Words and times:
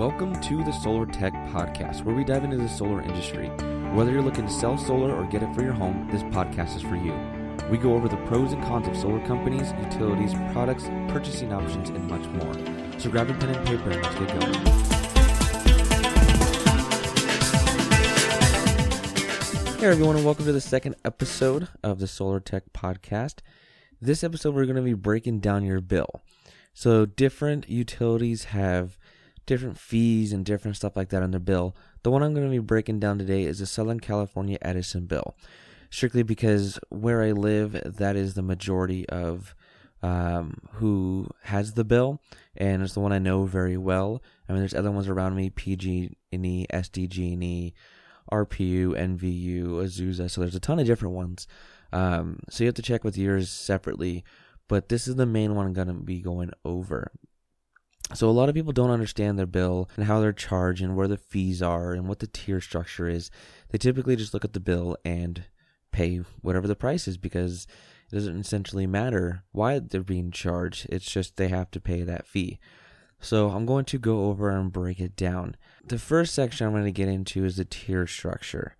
Welcome 0.00 0.40
to 0.40 0.64
the 0.64 0.72
Solar 0.72 1.04
Tech 1.04 1.34
Podcast, 1.52 2.04
where 2.04 2.16
we 2.16 2.24
dive 2.24 2.42
into 2.42 2.56
the 2.56 2.70
solar 2.70 3.02
industry. 3.02 3.48
Whether 3.92 4.12
you're 4.12 4.22
looking 4.22 4.46
to 4.46 4.50
sell 4.50 4.78
solar 4.78 5.14
or 5.14 5.26
get 5.26 5.42
it 5.42 5.54
for 5.54 5.62
your 5.62 5.74
home, 5.74 6.08
this 6.10 6.22
podcast 6.22 6.74
is 6.74 6.80
for 6.80 6.96
you. 6.96 7.12
We 7.70 7.76
go 7.76 7.92
over 7.92 8.08
the 8.08 8.16
pros 8.24 8.54
and 8.54 8.64
cons 8.64 8.88
of 8.88 8.96
solar 8.96 9.22
companies, 9.26 9.74
utilities, 9.78 10.32
products, 10.54 10.84
purchasing 11.12 11.52
options, 11.52 11.90
and 11.90 12.08
much 12.08 12.24
more. 12.28 12.54
So 12.98 13.10
grab 13.10 13.28
a 13.28 13.34
pen 13.34 13.50
and 13.50 13.66
paper 13.66 13.90
and 13.90 14.02
let's 14.02 14.18
get 14.18 14.40
going. 14.40 14.54
Hey 19.80 19.86
everyone, 19.86 20.16
and 20.16 20.24
welcome 20.24 20.46
to 20.46 20.52
the 20.52 20.62
second 20.62 20.94
episode 21.04 21.68
of 21.82 21.98
the 21.98 22.06
Solar 22.06 22.40
Tech 22.40 22.72
Podcast. 22.72 23.40
This 24.00 24.24
episode, 24.24 24.54
we're 24.54 24.64
going 24.64 24.76
to 24.76 24.82
be 24.82 24.94
breaking 24.94 25.40
down 25.40 25.62
your 25.62 25.82
bill. 25.82 26.22
So, 26.72 27.04
different 27.04 27.68
utilities 27.68 28.44
have 28.44 28.96
different 29.50 29.76
fees 29.76 30.32
and 30.32 30.44
different 30.44 30.76
stuff 30.76 30.96
like 30.96 31.08
that 31.08 31.24
on 31.24 31.32
their 31.32 31.40
bill. 31.40 31.74
The 32.04 32.10
one 32.12 32.22
I'm 32.22 32.34
going 32.34 32.46
to 32.46 32.50
be 32.52 32.60
breaking 32.60 33.00
down 33.00 33.18
today 33.18 33.42
is 33.42 33.58
the 33.58 33.66
Southern 33.66 33.98
California 33.98 34.56
Edison 34.62 35.06
bill, 35.06 35.34
strictly 35.90 36.22
because 36.22 36.78
where 36.88 37.20
I 37.20 37.32
live, 37.32 37.72
that 37.84 38.14
is 38.14 38.34
the 38.34 38.42
majority 38.42 39.08
of 39.08 39.56
um, 40.04 40.58
who 40.74 41.26
has 41.42 41.72
the 41.72 41.82
bill, 41.82 42.22
and 42.56 42.80
it's 42.80 42.94
the 42.94 43.00
one 43.00 43.12
I 43.12 43.18
know 43.18 43.42
very 43.44 43.76
well. 43.76 44.22
I 44.48 44.52
mean, 44.52 44.60
there's 44.60 44.72
other 44.72 44.92
ones 44.92 45.08
around 45.08 45.34
me: 45.34 45.50
PG&E, 45.50 46.66
SDG&E, 46.72 47.74
RPU, 48.32 48.88
NVU, 48.92 49.64
Azusa. 49.66 50.30
So 50.30 50.42
there's 50.42 50.54
a 50.54 50.60
ton 50.60 50.78
of 50.78 50.86
different 50.86 51.14
ones. 51.16 51.48
Um, 51.92 52.38
so 52.48 52.62
you 52.62 52.68
have 52.68 52.76
to 52.76 52.82
check 52.82 53.02
with 53.02 53.18
yours 53.18 53.50
separately, 53.50 54.22
but 54.68 54.90
this 54.90 55.08
is 55.08 55.16
the 55.16 55.26
main 55.26 55.56
one 55.56 55.66
I'm 55.66 55.72
going 55.72 55.88
to 55.88 55.94
be 55.94 56.20
going 56.20 56.52
over. 56.64 57.10
So 58.12 58.28
a 58.28 58.32
lot 58.32 58.48
of 58.48 58.56
people 58.56 58.72
don't 58.72 58.90
understand 58.90 59.38
their 59.38 59.46
bill 59.46 59.88
and 59.96 60.06
how 60.06 60.20
they're 60.20 60.32
charged 60.32 60.82
and 60.82 60.96
where 60.96 61.06
the 61.06 61.16
fees 61.16 61.62
are 61.62 61.92
and 61.92 62.08
what 62.08 62.18
the 62.18 62.26
tier 62.26 62.60
structure 62.60 63.08
is. 63.08 63.30
They 63.70 63.78
typically 63.78 64.16
just 64.16 64.34
look 64.34 64.44
at 64.44 64.52
the 64.52 64.60
bill 64.60 64.96
and 65.04 65.44
pay 65.92 66.16
whatever 66.42 66.66
the 66.66 66.74
price 66.74 67.06
is 67.06 67.16
because 67.16 67.68
it 68.10 68.16
doesn't 68.16 68.40
essentially 68.40 68.86
matter 68.86 69.44
why 69.52 69.78
they're 69.78 70.02
being 70.02 70.32
charged. 70.32 70.86
It's 70.90 71.10
just 71.10 71.36
they 71.36 71.48
have 71.48 71.70
to 71.70 71.80
pay 71.80 72.02
that 72.02 72.26
fee. 72.26 72.58
So 73.20 73.50
I'm 73.50 73.66
going 73.66 73.84
to 73.86 73.98
go 73.98 74.24
over 74.24 74.50
and 74.50 74.72
break 74.72 74.98
it 74.98 75.14
down. 75.14 75.56
The 75.84 75.98
first 75.98 76.34
section 76.34 76.66
I'm 76.66 76.72
going 76.72 76.84
to 76.84 76.90
get 76.90 77.08
into 77.08 77.44
is 77.44 77.58
the 77.58 77.64
tier 77.64 78.06
structure. 78.08 78.76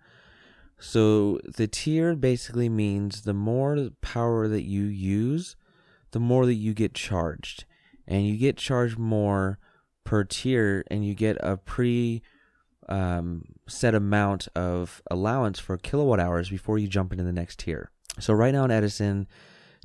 So 0.77 1.39
the 1.45 1.67
tier 1.67 2.15
basically 2.15 2.67
means 2.67 3.21
the 3.21 3.35
more 3.35 3.91
power 4.01 4.47
that 4.49 4.63
you 4.63 4.83
use, 4.83 5.55
the 6.09 6.19
more 6.19 6.45
that 6.45 6.55
you 6.55 6.73
get 6.73 6.93
charged 6.95 7.65
and 8.07 8.25
you 8.25 8.37
get 8.37 8.57
charged 8.57 8.97
more 8.97 9.59
per 10.03 10.23
tier 10.23 10.83
and 10.89 11.05
you 11.05 11.13
get 11.13 11.37
a 11.39 11.57
pre 11.57 12.21
um, 12.89 13.45
set 13.67 13.95
amount 13.95 14.47
of 14.55 15.01
allowance 15.09 15.59
for 15.59 15.77
kilowatt 15.77 16.19
hours 16.19 16.49
before 16.49 16.77
you 16.77 16.87
jump 16.87 17.11
into 17.11 17.23
the 17.23 17.31
next 17.31 17.59
tier. 17.59 17.91
So 18.19 18.33
right 18.33 18.53
now 18.53 18.65
in 18.65 18.71
Edison, 18.71 19.27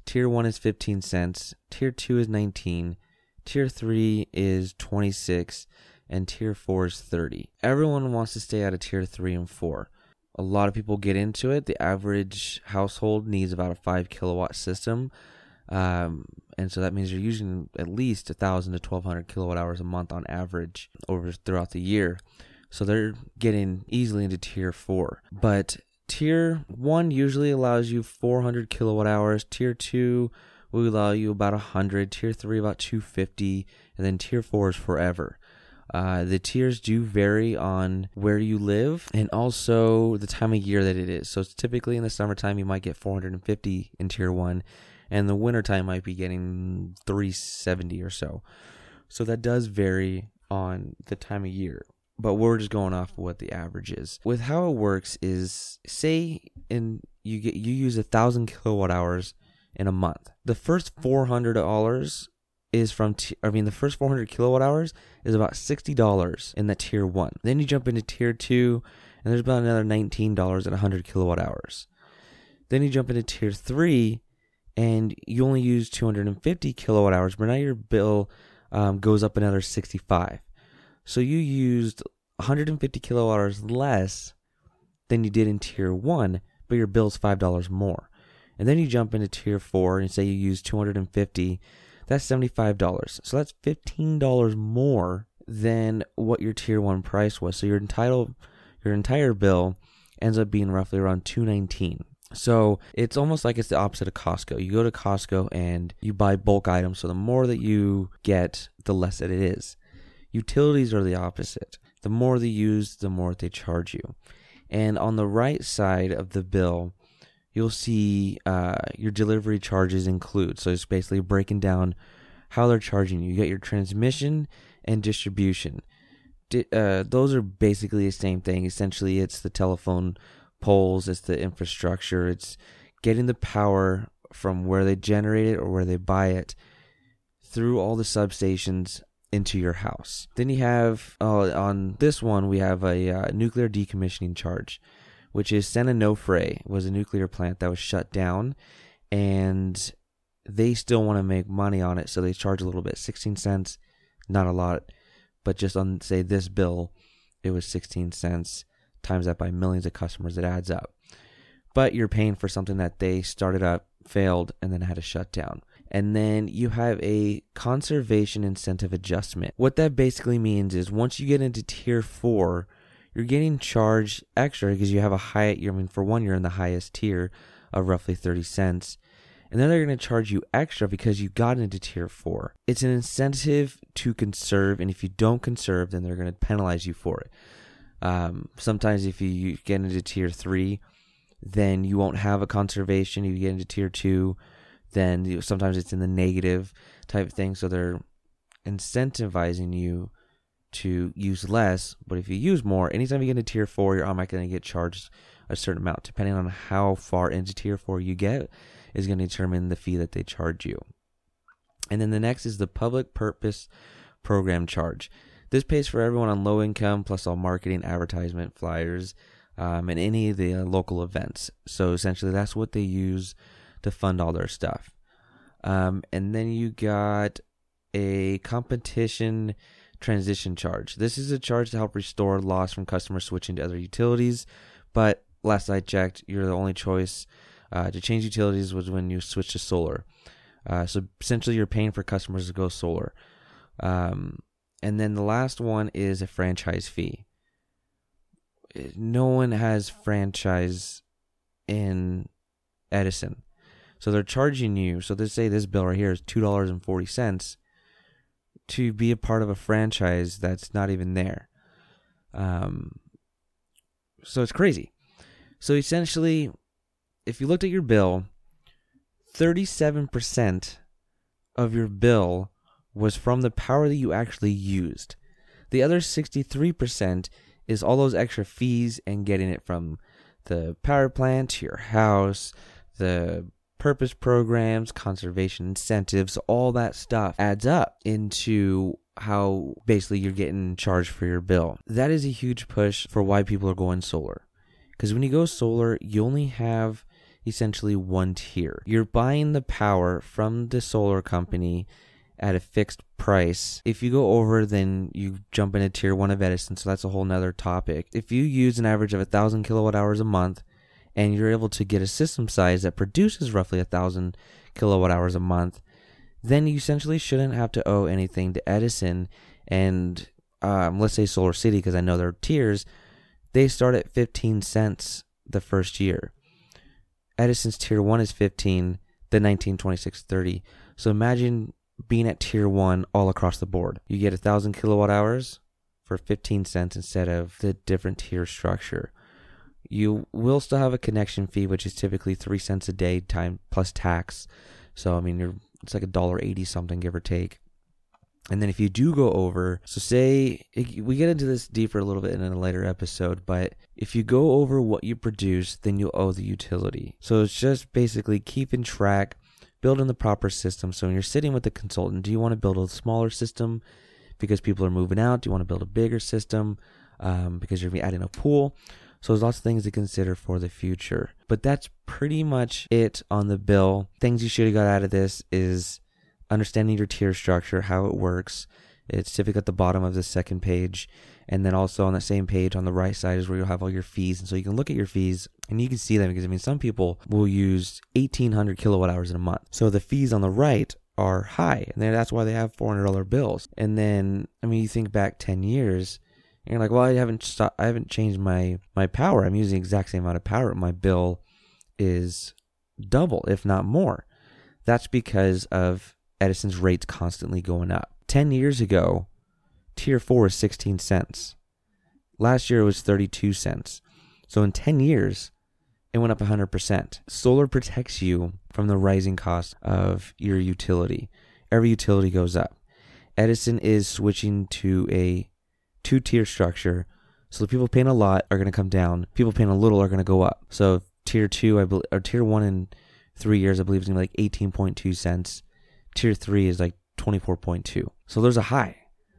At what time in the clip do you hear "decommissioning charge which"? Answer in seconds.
143.69-145.53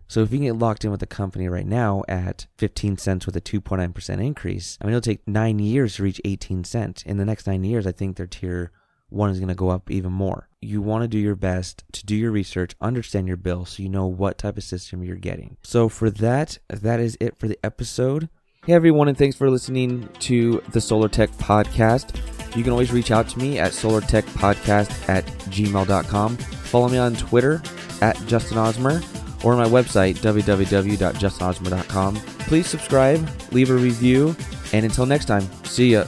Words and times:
So 0.08 0.22
if 0.22 0.32
you 0.32 0.38
can 0.38 0.48
get 0.48 0.58
locked 0.58 0.86
in 0.86 0.92
with 0.92 1.02
the 1.02 1.06
company 1.06 1.50
right 1.50 1.66
now 1.66 2.04
at 2.08 2.48
15 2.58 2.98
cents 2.98 3.26
with 3.26 3.36
a 3.36 3.42
2.9% 3.42 4.26
increase, 4.26 4.78
I 4.80 4.86
mean, 4.86 4.94
it'll 4.94 5.02
take 5.02 5.28
nine 5.28 5.60
years 5.60 5.96
to 5.96 6.04
reach 6.04 6.22
18 6.24 6.64
cents. 6.64 7.04
In 7.04 7.18
the 7.18 7.26
next 7.26 7.46
nine 7.46 7.66
years, 7.66 7.86
I 7.86 7.92
think 7.92 8.16
their 8.16 8.28
tier 8.28 8.72
one 9.10 9.30
is 9.30 9.40
going 9.40 9.50
to 9.50 9.56
go 9.56 9.70
up 9.70 9.92
even 9.92 10.14
more. 10.14 10.50
You 10.62 10.82
want 10.82 11.04
to 11.04 11.08
do 11.08 11.18
your 11.18 11.36
best 11.36 11.84
to 11.94 12.06
do 12.06 12.16
your 12.16 12.32
research, 12.32 12.76
understand 12.80 13.28
your 13.28 13.38
bill, 13.38 13.66
so 13.66 13.84
you 13.84 13.90
know 13.90 14.08
what 14.08 14.38
type 14.38 14.58
of 14.58 14.64
system 14.64 15.04
you're 15.04 15.16
getting. 15.16 15.58
So, 15.64 15.88
for 15.88 16.10
that, 16.10 16.58
that 16.70 17.00
is 17.00 17.18
it 17.20 17.38
for 17.38 17.48
the 17.48 17.60
episode. 17.64 18.30
Hey, 18.66 18.74
everyone, 18.74 19.08
and 19.08 19.18
thanks 19.18 19.38
for 19.38 19.50
listening 19.50 20.10
to 20.20 20.62
the 20.72 20.82
Solar 20.82 21.08
Tech 21.08 21.30
Podcast. 21.32 22.18
You 22.58 22.64
can 22.64 22.72
always 22.72 22.92
reach 22.92 23.12
out 23.12 23.30
to 23.30 23.40
me 23.40 23.60
at 23.60 23.72
solartechpodcast 23.72 25.08
at 25.08 25.26
gmail.com. 25.26 26.38
Follow 26.38 26.90
me 26.90 26.98
on 26.98 27.16
Twitter 27.16 27.62
at 28.02 28.18
Justin 28.28 28.58
Osmer 28.58 29.04
or 29.44 29.56
my 29.56 29.66
website, 29.66 30.16
www.justinosmer.com. 30.18 32.16
Please 32.16 32.68
subscribe, 32.68 33.30
leave 33.52 33.70
a 33.70 33.76
review, 33.76 34.36
and 34.74 34.86
until 34.86 35.06
next 35.06 35.26
time, 35.26 35.48
see 35.64 35.92
ya. 35.94 36.06